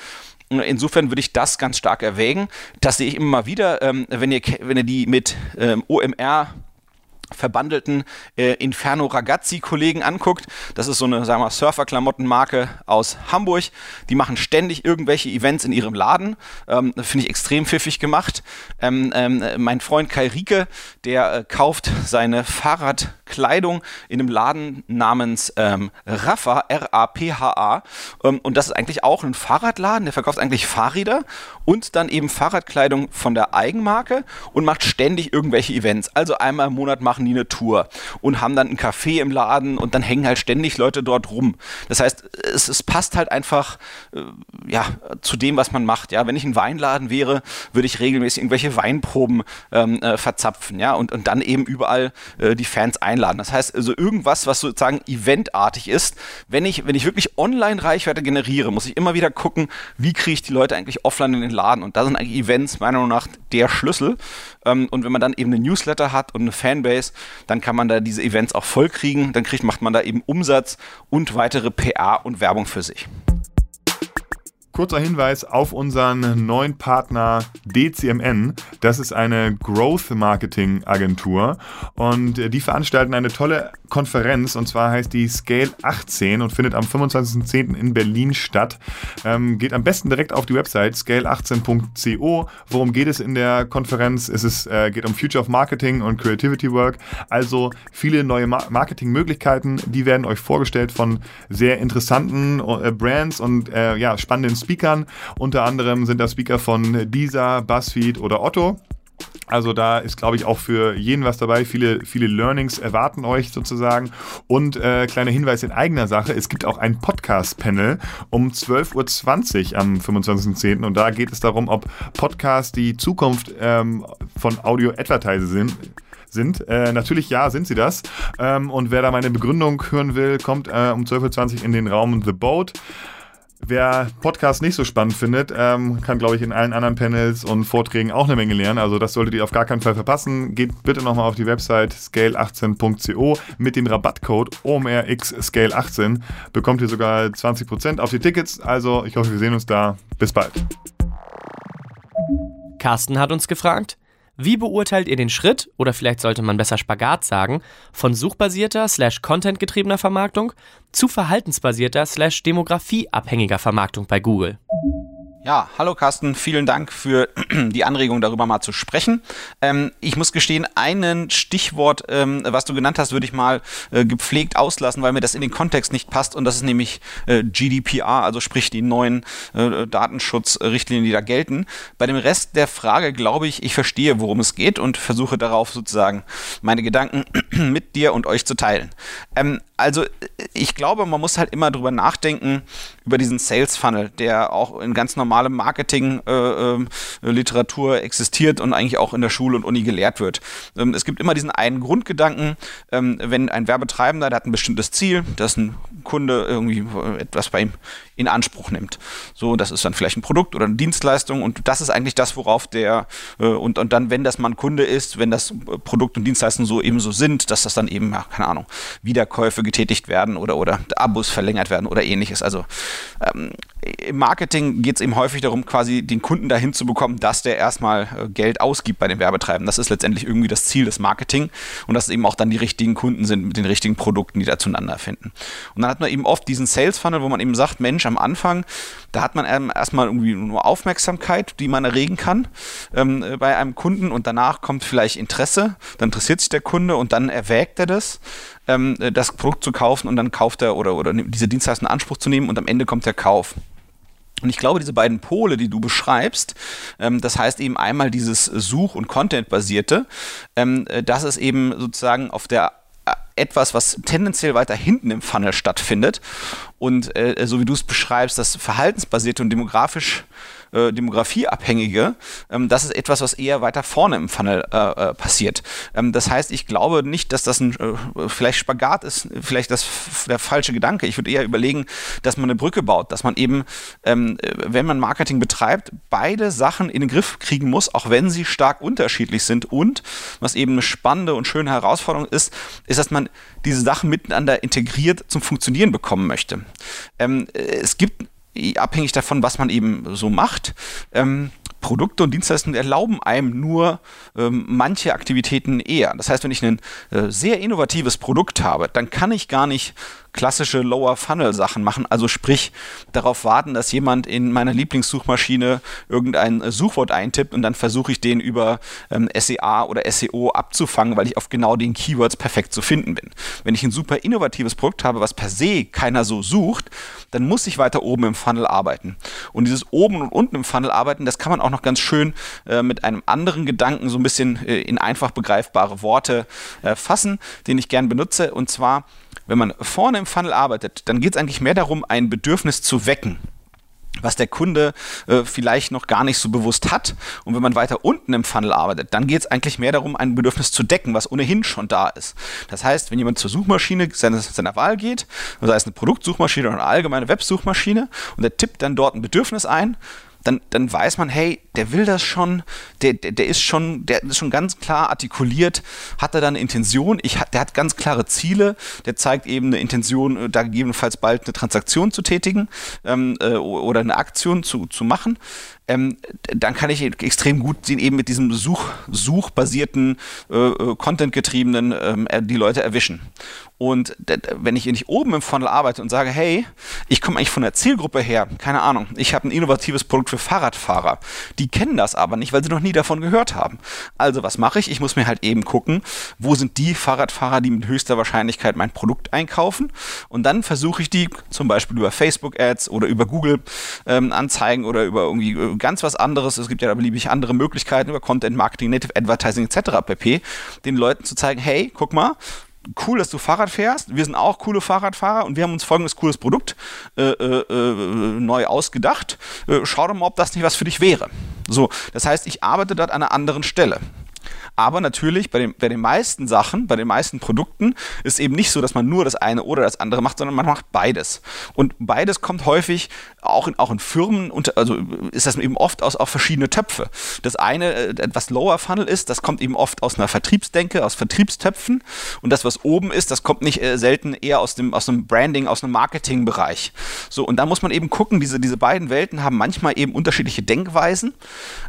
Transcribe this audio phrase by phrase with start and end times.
[0.50, 2.50] Insofern würde ich das ganz stark erwägen.
[2.82, 6.54] Das sehe ich immer mal wieder, ähm, wenn, ihr, wenn ihr die mit ähm, OMR
[7.36, 8.04] verbandelten
[8.38, 10.46] äh, Inferno Ragazzi-Kollegen anguckt.
[10.76, 13.64] Das ist so eine, sagen wir Surfer-Klamottenmarke aus Hamburg.
[14.10, 16.36] Die machen ständig irgendwelche Events in ihrem Laden.
[16.68, 18.44] Ähm, Finde ich extrem pfiffig gemacht.
[18.80, 20.68] Ähm, ähm, mein Freund Kai Rieke,
[21.06, 27.84] der äh, kauft seine Fahrradkleidung in einem Laden namens ähm, Rafa, R-A-P-H-A.
[28.24, 30.06] Ähm, und das ist eigentlich auch ein Fahrradladen.
[30.06, 31.24] Der verkauft eigentlich Fahrräder
[31.66, 34.24] und dann eben Fahrradkleidung von der Eigenmarke
[34.54, 36.10] und macht ständig irgendwelche Events.
[36.16, 37.88] Also einmal im Monat machen die eine Tour
[38.22, 41.56] und haben dann ein Café im Laden und dann hängen halt ständig Leute dort rum.
[41.88, 42.24] Das heißt,
[42.54, 43.78] es, es passt halt einfach
[44.14, 44.22] äh,
[44.68, 44.86] ja,
[45.22, 46.12] zu dem, was man macht.
[46.12, 50.94] Ja, wenn ich ein Weinladen wäre, würde ich regelmäßig irgendwelche Weinproben ähm, äh, verzapfen, ja,
[50.94, 53.38] und, und dann eben überall äh, die Fans einladen.
[53.38, 56.16] Das heißt, also irgendwas, was sozusagen eventartig ist,
[56.48, 60.34] wenn ich, wenn ich wirklich online Reichweite generiere, muss ich immer wieder gucken, wie kriege
[60.34, 61.84] ich die Leute eigentlich offline in den Laden.
[61.84, 64.18] Und da sind eigentlich Events meiner Meinung nach der Schlüssel.
[64.66, 67.11] Ähm, und wenn man dann eben eine Newsletter hat und eine Fanbase,
[67.48, 70.22] dann kann man da diese Events auch voll kriegen, dann kriegt, macht man da eben
[70.26, 70.78] Umsatz
[71.10, 73.08] und weitere PA und Werbung für sich.
[74.72, 78.56] Kurzer Hinweis auf unseren neuen Partner DCMN.
[78.80, 81.58] Das ist eine Growth Marketing Agentur
[81.96, 86.84] und die veranstalten eine tolle Konferenz und zwar heißt die Scale 18 und findet am
[86.84, 87.76] 25.10.
[87.76, 88.80] in Berlin statt.
[89.24, 92.50] Ähm, geht am besten direkt auf die Website scale18.co.
[92.70, 94.30] Worum geht es in der Konferenz?
[94.30, 96.98] Es ist, äh, geht um Future of Marketing und Creativity Work.
[97.30, 101.20] Also viele neue Ma Marketingmöglichkeiten, die werden euch vorgestellt von
[101.50, 105.06] sehr interessanten äh, Brands und äh, ja, spannenden Speakern.
[105.38, 108.80] Unter anderem sind da Speaker von Deezer, BuzzFeed oder Otto.
[109.48, 111.66] Also da ist, glaube ich, auch für jeden was dabei.
[111.66, 114.12] Viele, viele Learnings erwarten euch sozusagen.
[114.48, 118.00] Und äh, kleiner Hinweis in eigener Sache, es gibt auch ein Podcast-Panel
[118.30, 120.86] um 12.20 Uhr am 25.10.
[120.86, 124.06] Und da geht es darum, ob Podcasts die Zukunft ähm,
[124.38, 125.76] von Audio-Advertise sind
[126.34, 126.68] sind.
[126.68, 128.04] Äh, natürlich ja, sind sie das.
[128.40, 131.88] Ähm, und wer da meine Begründung hören will, kommt äh, um 12.20 Uhr in den
[131.88, 132.74] Raum The Boat.
[133.68, 137.64] Wer Podcast nicht so spannend findet, ähm, kann, glaube ich, in allen anderen Panels und
[137.64, 138.80] Vorträgen auch eine Menge lernen.
[138.80, 140.56] Also das solltet ihr auf gar keinen Fall verpassen.
[140.56, 146.20] Geht bitte nochmal auf die Website scale18.co mit dem Rabattcode OMRXScale18
[146.52, 148.60] bekommt ihr sogar 20% auf die Tickets.
[148.60, 149.98] Also ich hoffe, wir sehen uns da.
[150.18, 150.52] Bis bald.
[152.80, 153.98] Carsten hat uns gefragt,
[154.38, 157.62] wie beurteilt ihr den Schritt, oder vielleicht sollte man besser Spagat sagen,
[157.92, 160.54] von suchbasierter slash contentgetriebener Vermarktung
[160.92, 164.58] zu verhaltensbasierter slash demografieabhängiger Vermarktung bei Google?
[165.44, 169.24] Ja, hallo Carsten, vielen Dank für die Anregung, darüber mal zu sprechen.
[169.60, 174.06] Ähm, ich muss gestehen, einen Stichwort, ähm, was du genannt hast, würde ich mal äh,
[174.06, 177.44] gepflegt auslassen, weil mir das in den Kontext nicht passt und das ist nämlich äh,
[177.44, 181.66] GDPR, also sprich die neuen äh, Datenschutzrichtlinien, die da gelten.
[181.98, 185.72] Bei dem Rest der Frage glaube ich, ich verstehe, worum es geht und versuche darauf
[185.72, 186.24] sozusagen
[186.62, 188.92] meine Gedanken mit dir und euch zu teilen.
[189.36, 190.06] Ähm, also
[190.54, 192.62] ich glaube, man muss halt immer drüber nachdenken,
[193.06, 198.98] über diesen Sales Funnel, der auch in ganz normalem Marketing äh, äh, existiert und eigentlich
[198.98, 200.42] auch in der Schule und Uni gelehrt wird.
[200.78, 202.58] Ähm, es gibt immer diesen einen Grundgedanken,
[202.92, 206.84] ähm, wenn ein Werbetreibender, der hat ein bestimmtes Ziel, dass ein Kunde irgendwie
[207.20, 207.74] etwas bei ihm
[208.18, 209.00] in Anspruch nimmt.
[209.34, 212.36] So, das ist dann vielleicht ein Produkt oder eine Dienstleistung und das ist eigentlich das,
[212.36, 213.08] worauf der
[213.40, 215.54] äh, und, und dann, wenn das mal ein Kunde ist, wenn das
[215.86, 218.66] Produkt und Dienstleistungen so eben so sind, dass das dann eben, ja, keine Ahnung,
[219.02, 222.44] Wiederkäufe getätigt werden oder, oder Abos verlängert werden oder ähnliches.
[222.44, 222.66] Also
[223.34, 223.52] ähm,
[223.98, 227.58] im Marketing geht es eben häufig darum, quasi den Kunden dahin zu bekommen, dass der
[227.58, 229.66] erstmal äh, Geld ausgibt bei den Werbetreibenden.
[229.66, 231.50] Das ist letztendlich irgendwie das Ziel des Marketing
[231.88, 234.46] und dass es eben auch dann die richtigen Kunden sind mit den richtigen Produkten, die
[234.46, 235.32] da zueinander finden.
[235.76, 238.18] Und dann hat man eben oft diesen Sales Funnel, wo man eben sagt, Mensch, am
[238.18, 238.66] Anfang,
[239.12, 242.48] da hat man erstmal irgendwie nur Aufmerksamkeit, die man erregen kann
[242.94, 246.96] ähm, äh, bei einem Kunden und danach kommt vielleicht Interesse, dann interessiert sich der Kunde
[246.96, 248.20] und dann erwägt er das
[248.68, 251.92] ähm, äh, das Produkt zu kaufen und dann kauft er oder, oder diese Dienstleistung in
[251.92, 253.56] Anspruch zu nehmen und am Ende kommt der Kauf.
[254.42, 256.56] Und ich glaube, diese beiden Pole, die du beschreibst,
[257.00, 260.06] ähm, das heißt eben einmal dieses Such- und Content-basierte,
[260.56, 262.74] ähm, äh, das ist eben sozusagen auf der
[263.06, 266.22] äh, etwas, was tendenziell weiter hinten im Funnel stattfindet.
[266.80, 272.16] Und äh, so wie du es beschreibst, das verhaltensbasierte und demografisch äh, demografieabhängige,
[272.50, 275.64] ähm, das ist etwas, was eher weiter vorne im Funnel äh, äh, passiert.
[275.94, 279.86] Ähm, das heißt, ich glaube nicht, dass das ein äh, vielleicht Spagat ist, vielleicht das
[280.28, 281.08] der falsche Gedanke.
[281.08, 281.86] Ich würde eher überlegen,
[282.22, 283.64] dass man eine Brücke baut, dass man eben,
[284.04, 288.46] ähm, wenn man Marketing betreibt, beide Sachen in den Griff kriegen muss, auch wenn sie
[288.46, 289.66] stark unterschiedlich sind.
[289.66, 290.04] Und
[290.40, 292.54] was eben eine spannende und schöne Herausforderung ist,
[292.88, 293.30] ist, dass man
[293.66, 296.62] diese Sachen miteinander integriert zum Funktionieren bekommen möchte.
[297.20, 298.31] Ähm, es gibt
[298.78, 300.74] abhängig davon, was man eben so macht.
[301.12, 304.00] Ähm, Produkte und Dienstleistungen erlauben einem nur
[304.38, 306.14] ähm, manche Aktivitäten eher.
[306.16, 306.80] Das heißt, wenn ich ein
[307.10, 309.96] äh, sehr innovatives Produkt habe, dann kann ich gar nicht
[310.34, 312.72] klassische Lower Funnel Sachen machen, also sprich
[313.12, 318.22] darauf warten, dass jemand in meiner Lieblingssuchmaschine irgendein äh, Suchwort eintippt und dann versuche ich
[318.22, 322.82] den über ähm, SEA oder SEO abzufangen, weil ich auf genau den Keywords perfekt zu
[322.82, 323.30] finden bin.
[323.64, 326.90] Wenn ich ein super innovatives Produkt habe, was per se keiner so sucht,
[327.32, 329.18] dann muss ich weiter oben im Funnel arbeiten.
[329.54, 332.34] Und dieses oben und unten im Funnel arbeiten, das kann man auch noch ganz schön
[332.66, 336.46] äh, mit einem anderen Gedanken so ein bisschen äh, in einfach begreifbare Worte
[336.82, 338.54] äh, fassen, den ich gern benutze.
[338.54, 339.06] Und zwar
[339.52, 343.06] wenn man vorne im Funnel arbeitet, dann geht es eigentlich mehr darum, ein Bedürfnis zu
[343.06, 343.38] wecken
[344.22, 344.94] was der Kunde
[345.28, 347.16] äh, vielleicht noch gar nicht so bewusst hat.
[347.46, 350.36] Und wenn man weiter unten im Funnel arbeitet, dann geht es eigentlich mehr darum, ein
[350.36, 352.36] Bedürfnis zu decken, was ohnehin schon da ist.
[352.68, 355.28] Das heißt, wenn jemand zur Suchmaschine seiner, seiner Wahl geht,
[355.62, 359.66] sei es eine Produktsuchmaschine oder eine allgemeine Websuchmaschine, und er tippt dann dort ein Bedürfnis
[359.66, 359.96] ein,
[360.44, 362.64] dann, dann weiß man, hey, der will das schon,
[363.02, 365.84] der, der, der ist schon, der ist schon ganz klar artikuliert,
[366.18, 369.80] hat er da eine Intention, ich, der hat ganz klare Ziele, der zeigt eben eine
[369.80, 372.68] Intention, äh, da gegebenenfalls bald eine Transaktion zu tätigen
[373.04, 375.38] ähm, äh, oder eine Aktion zu, zu machen
[375.92, 380.18] ähm, dann kann ich extrem gut sehen, eben mit diesem Such, suchbasierten,
[380.50, 383.22] äh, äh Content-getriebenen ähm, äh, die Leute erwischen.
[383.82, 384.16] Und
[384.58, 386.68] wenn ich nicht oben im Funnel arbeite und sage, hey,
[387.08, 390.38] ich komme eigentlich von der Zielgruppe her, keine Ahnung, ich habe ein innovatives Produkt für
[390.38, 391.18] Fahrradfahrer.
[391.58, 393.80] Die kennen das aber nicht, weil sie noch nie davon gehört haben.
[394.20, 394.92] Also was mache ich?
[394.92, 396.04] Ich muss mir halt eben gucken,
[396.38, 399.92] wo sind die Fahrradfahrer, die mit höchster Wahrscheinlichkeit mein Produkt einkaufen.
[400.30, 405.24] Und dann versuche ich die zum Beispiel über Facebook-Ads oder über Google-Anzeigen ähm, oder über
[405.24, 406.60] irgendwie äh, ganz was anderes.
[406.60, 410.06] Es gibt ja beliebig andere Möglichkeiten über Content Marketing, Native Advertising etc.
[410.06, 410.42] pp.
[410.86, 412.36] Den Leuten zu zeigen, hey, guck mal,
[413.08, 414.16] cool, dass du Fahrrad fährst.
[414.16, 416.76] Wir sind auch coole Fahrradfahrer und wir haben uns folgendes cooles Produkt
[417.18, 419.38] äh, äh, äh, neu ausgedacht.
[419.68, 421.30] Äh, schau doch mal, ob das nicht was für dich wäre.
[421.70, 424.00] So, das heißt, ich arbeite dort an einer anderen Stelle.
[424.76, 428.72] Aber natürlich bei den, bei den meisten Sachen, bei den meisten Produkten ist eben nicht
[428.72, 431.42] so, dass man nur das eine oder das andere macht, sondern man macht beides.
[431.74, 433.10] Und beides kommt häufig
[433.42, 434.98] auch in, auch in Firmen, unter, also
[435.32, 437.10] ist das eben oft aus auch verschiedene Töpfe.
[437.42, 441.16] Das eine, äh, etwas Lower Funnel ist, das kommt eben oft aus einer Vertriebsdenke, aus
[441.16, 442.04] Vertriebstöpfen.
[442.42, 445.26] Und das, was oben ist, das kommt nicht äh, selten eher aus dem, aus dem
[445.26, 446.94] Branding, aus einem Marketingbereich.
[447.30, 450.62] So, und da muss man eben gucken, diese, diese beiden Welten haben manchmal eben unterschiedliche
[450.62, 451.34] Denkweisen.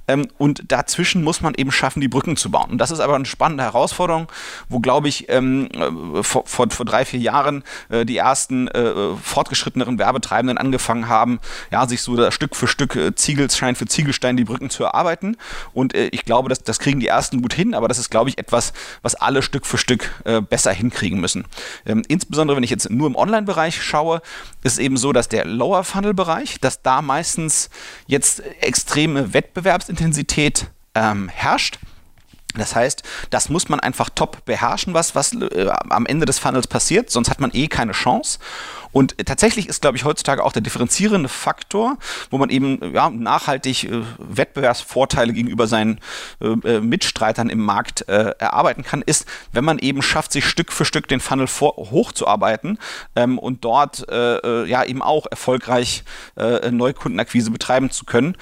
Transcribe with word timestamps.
Ähm, 0.09 0.29
und 0.39 0.65
dazwischen 0.69 1.23
muss 1.23 1.43
man 1.43 1.55
eben 1.55 1.71
schaffen, 1.71 2.01
die 2.01 2.09
Brücken 2.09 2.37
zu 2.37 2.51
bauen. 2.51 2.71
Und 2.71 2.79
das 2.79 2.91
ist 2.91 3.01
aber 3.01 3.15
eine 3.15 3.27
spannende 3.27 3.65
Herausforderung, 3.65 4.29
wo, 4.69 4.81
glaube 4.81 5.09
ich, 5.09 5.29
ähm, 5.29 5.69
äh, 5.73 6.23
vor, 6.23 6.45
vor, 6.47 6.71
vor, 6.71 6.87
drei, 6.87 7.05
vier 7.05 7.21
Jahren 7.21 7.63
äh, 7.91 8.05
die 8.05 8.17
ersten 8.17 8.69
äh, 8.69 9.15
fortgeschritteneren 9.23 9.99
Werbetreibenden 9.99 10.59
angefangen 10.59 11.09
haben, 11.09 11.41
ja, 11.71 11.87
sich 11.87 12.03
so 12.03 12.31
Stück 12.31 12.57
für 12.57 12.69
Stück 12.69 12.97
äh, 12.97 13.15
Ziegelstein 13.15 13.75
für 13.75 13.87
Ziegelstein 13.87 14.37
die 14.37 14.45
Brücken 14.45 14.71
zu 14.71 14.85
erarbeiten. 14.85 15.37
Und 15.73 15.95
äh, 15.95 16.09
ich 16.09 16.25
glaube, 16.25 16.49
das, 16.49 16.63
das 16.63 16.79
kriegen 16.79 17.01
die 17.01 17.07
ersten 17.07 17.43
gut 17.43 17.55
hin, 17.55 17.75
aber 17.75 17.89
das 17.89 17.99
ist, 17.99 18.11
glaube 18.11 18.31
ich, 18.31 18.39
etwas, 18.39 18.73
was 19.03 19.15
alle 19.15 19.43
Stück 19.43 19.67
für 19.67 19.79
Stück 19.79 20.11
äh, 20.25 20.41
besser 20.41 20.73
hinkriegen 20.73 21.21
müssen. 21.21 21.45
Ähm, 21.87 22.03
insbesondere, 22.09 22.57
wenn 22.57 22.65
ich 22.65 22.71
jetzt 22.71 22.91
nur 22.91 23.07
im 23.07 23.17
Online-Bereich 23.17 23.83
schaue, 23.83 24.23
ist 24.63 24.75
es 24.75 24.79
eben 24.79 24.97
so, 24.97 25.13
dass 25.13 25.29
der 25.29 25.45
Lower-Funnel-Bereich, 25.45 26.61
dass 26.61 26.83
da 26.83 27.03
meistens 27.03 27.71
jetzt 28.07 28.43
extreme 28.61 29.35
Wettbewerbsintensität 29.35 30.67
ähm, 30.95 31.29
herrscht. 31.29 31.79
Das 32.57 32.75
heißt, 32.75 33.03
das 33.31 33.49
muss 33.49 33.69
man 33.69 33.81
einfach 33.81 34.11
top 34.11 34.45
beherrschen, 34.45 34.95
was, 34.95 35.15
was 35.15 35.33
äh, 35.33 35.71
am 35.89 36.07
Ende 36.07 36.27
des 36.27 36.39
Funnels 36.39 36.67
passiert, 36.67 37.11
sonst 37.11 37.31
hat 37.31 37.41
man 37.41 37.51
eh 37.55 37.69
keine 37.69 37.93
Chance. 37.93 38.39
Und 38.93 39.17
tatsächlich 39.25 39.69
ist, 39.69 39.81
glaube 39.81 39.97
ich, 39.97 40.05
heutzutage 40.05 40.45
auch 40.45 40.53
der 40.53 40.63
differenzierende 40.63 41.29
Faktor, 41.29 41.97
wo 42.31 42.39
man 42.39 42.51
eben 42.51 42.95
ja, 42.95 43.09
nachhaltig 43.09 43.85
äh, 43.85 44.03
Wettbewerbsvorteile 44.19 45.33
gegenüber 45.33 45.67
seinen 45.67 45.99
äh, 46.41 46.49
äh 46.49 46.81
Mitstreitern 46.81 47.49
im 47.49 47.61
Markt 47.61 48.07
äh, 48.09 48.35
erarbeiten 48.39 48.83
kann, 48.83 49.01
ist, 49.01 49.27
wenn 49.53 49.65
man 49.65 49.79
eben 49.79 50.03
schafft, 50.03 50.33
sich 50.33 50.45
Stück 50.45 50.73
für 50.73 50.85
Stück 50.85 51.09
den 51.09 51.21
Funnel 51.21 51.47
vor, 51.47 51.77
hochzuarbeiten 51.77 52.79
ähm, 53.17 53.39
und 53.39 53.65
dort 53.65 54.07
äh, 54.11 54.37
äh, 54.37 54.67
ja 54.67 54.85
eben 54.85 55.03
auch 55.03 55.27
erfolgreich 55.31 56.05
Neukundenakquise 56.37 57.51
betreiben 57.51 57.91
zu 57.91 58.05
können. 58.05 58.37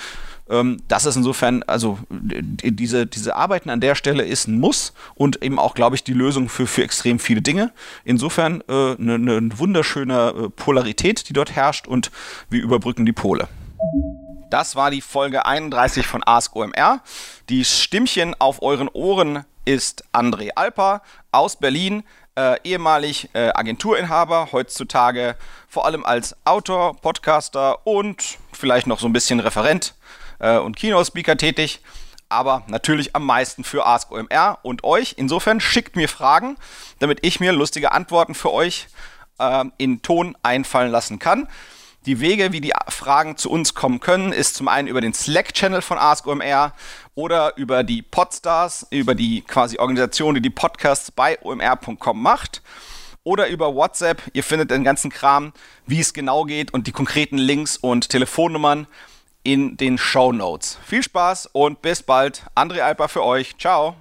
Ähm, 0.50 0.82
das 0.88 1.06
ist 1.06 1.16
insofern, 1.16 1.62
also 1.62 1.98
diese, 2.10 3.06
diese 3.06 3.36
Arbeiten 3.36 3.70
an 3.70 3.80
der 3.80 3.94
Stelle 3.94 4.24
ist 4.24 4.48
ein 4.48 4.58
Muss 4.58 4.92
und 5.14 5.42
eben 5.42 5.58
auch, 5.58 5.74
glaube 5.74 5.96
ich, 5.96 6.04
die 6.04 6.12
Lösung 6.12 6.48
für, 6.48 6.66
für 6.66 6.82
extrem 6.82 7.18
viele 7.18 7.40
Dinge. 7.40 7.72
Insofern 8.04 8.62
eine 8.68 8.96
äh, 8.98 9.02
ne, 9.18 9.18
ne 9.18 9.58
wunderschöne 9.58 10.34
äh, 10.36 10.48
Polarität, 10.50 11.28
die 11.28 11.32
dort 11.32 11.52
herrscht 11.52 11.86
und 11.86 12.10
wir 12.50 12.60
überbrücken 12.60 13.06
die 13.06 13.12
Pole. 13.12 13.48
Das 14.50 14.74
war 14.74 14.90
die 14.90 15.00
Folge 15.00 15.46
31 15.46 16.06
von 16.06 16.22
Ask 16.26 16.56
OMR. 16.56 17.00
Die 17.48 17.64
Stimmchen 17.64 18.34
auf 18.40 18.62
euren 18.62 18.88
Ohren 18.88 19.44
ist 19.64 20.04
André 20.12 20.50
Alper 20.56 21.02
aus 21.30 21.56
Berlin, 21.56 22.02
äh, 22.36 22.56
ehemalig 22.64 23.28
äh, 23.34 23.50
Agenturinhaber, 23.54 24.48
heutzutage 24.50 25.36
vor 25.68 25.86
allem 25.86 26.04
als 26.04 26.34
Autor, 26.44 26.96
Podcaster 26.96 27.86
und 27.86 28.38
vielleicht 28.52 28.88
noch 28.88 28.98
so 28.98 29.06
ein 29.06 29.12
bisschen 29.12 29.38
Referent 29.38 29.94
äh, 30.40 30.58
und 30.58 30.76
Keynote-Speaker 30.76 31.36
tätig, 31.36 31.80
aber 32.28 32.64
natürlich 32.66 33.14
am 33.14 33.24
meisten 33.24 33.64
für 33.64 33.86
Ask 33.86 34.10
OMR 34.10 34.58
und 34.62 34.84
euch. 34.84 35.14
Insofern 35.16 35.60
schickt 35.60 35.96
mir 35.96 36.08
Fragen, 36.08 36.56
damit 36.98 37.18
ich 37.22 37.40
mir 37.40 37.52
lustige 37.52 37.92
Antworten 37.92 38.34
für 38.34 38.52
euch 38.52 38.88
äh, 39.38 39.64
in 39.78 40.02
Ton 40.02 40.36
einfallen 40.42 40.90
lassen 40.90 41.18
kann. 41.18 41.48
Die 42.06 42.20
Wege, 42.20 42.52
wie 42.52 42.62
die 42.62 42.72
Fragen 42.88 43.36
zu 43.36 43.50
uns 43.50 43.74
kommen 43.74 44.00
können, 44.00 44.32
ist 44.32 44.54
zum 44.54 44.68
einen 44.68 44.88
über 44.88 45.02
den 45.02 45.12
Slack-Channel 45.12 45.82
von 45.82 45.98
Ask 45.98 46.26
OMR 46.26 46.72
oder 47.14 47.56
über 47.58 47.84
die 47.84 48.00
Podstars, 48.00 48.86
über 48.90 49.14
die 49.14 49.42
quasi 49.42 49.78
Organisation, 49.78 50.34
die 50.34 50.40
die 50.40 50.48
Podcasts 50.48 51.10
bei 51.10 51.38
omr.com 51.42 52.22
macht 52.22 52.62
oder 53.22 53.48
über 53.48 53.74
WhatsApp. 53.74 54.22
Ihr 54.32 54.42
findet 54.42 54.70
den 54.70 54.82
ganzen 54.82 55.10
Kram, 55.10 55.52
wie 55.86 56.00
es 56.00 56.14
genau 56.14 56.44
geht 56.44 56.72
und 56.72 56.86
die 56.86 56.92
konkreten 56.92 57.36
Links 57.36 57.76
und 57.76 58.08
Telefonnummern 58.08 58.86
in 59.42 59.76
den 59.76 59.98
Show 59.98 60.32
Notes. 60.32 60.78
Viel 60.84 61.02
Spaß 61.02 61.50
und 61.52 61.82
bis 61.82 62.02
bald. 62.02 62.44
André 62.54 62.80
Alper 62.80 63.08
für 63.08 63.24
euch. 63.24 63.56
Ciao. 63.58 63.96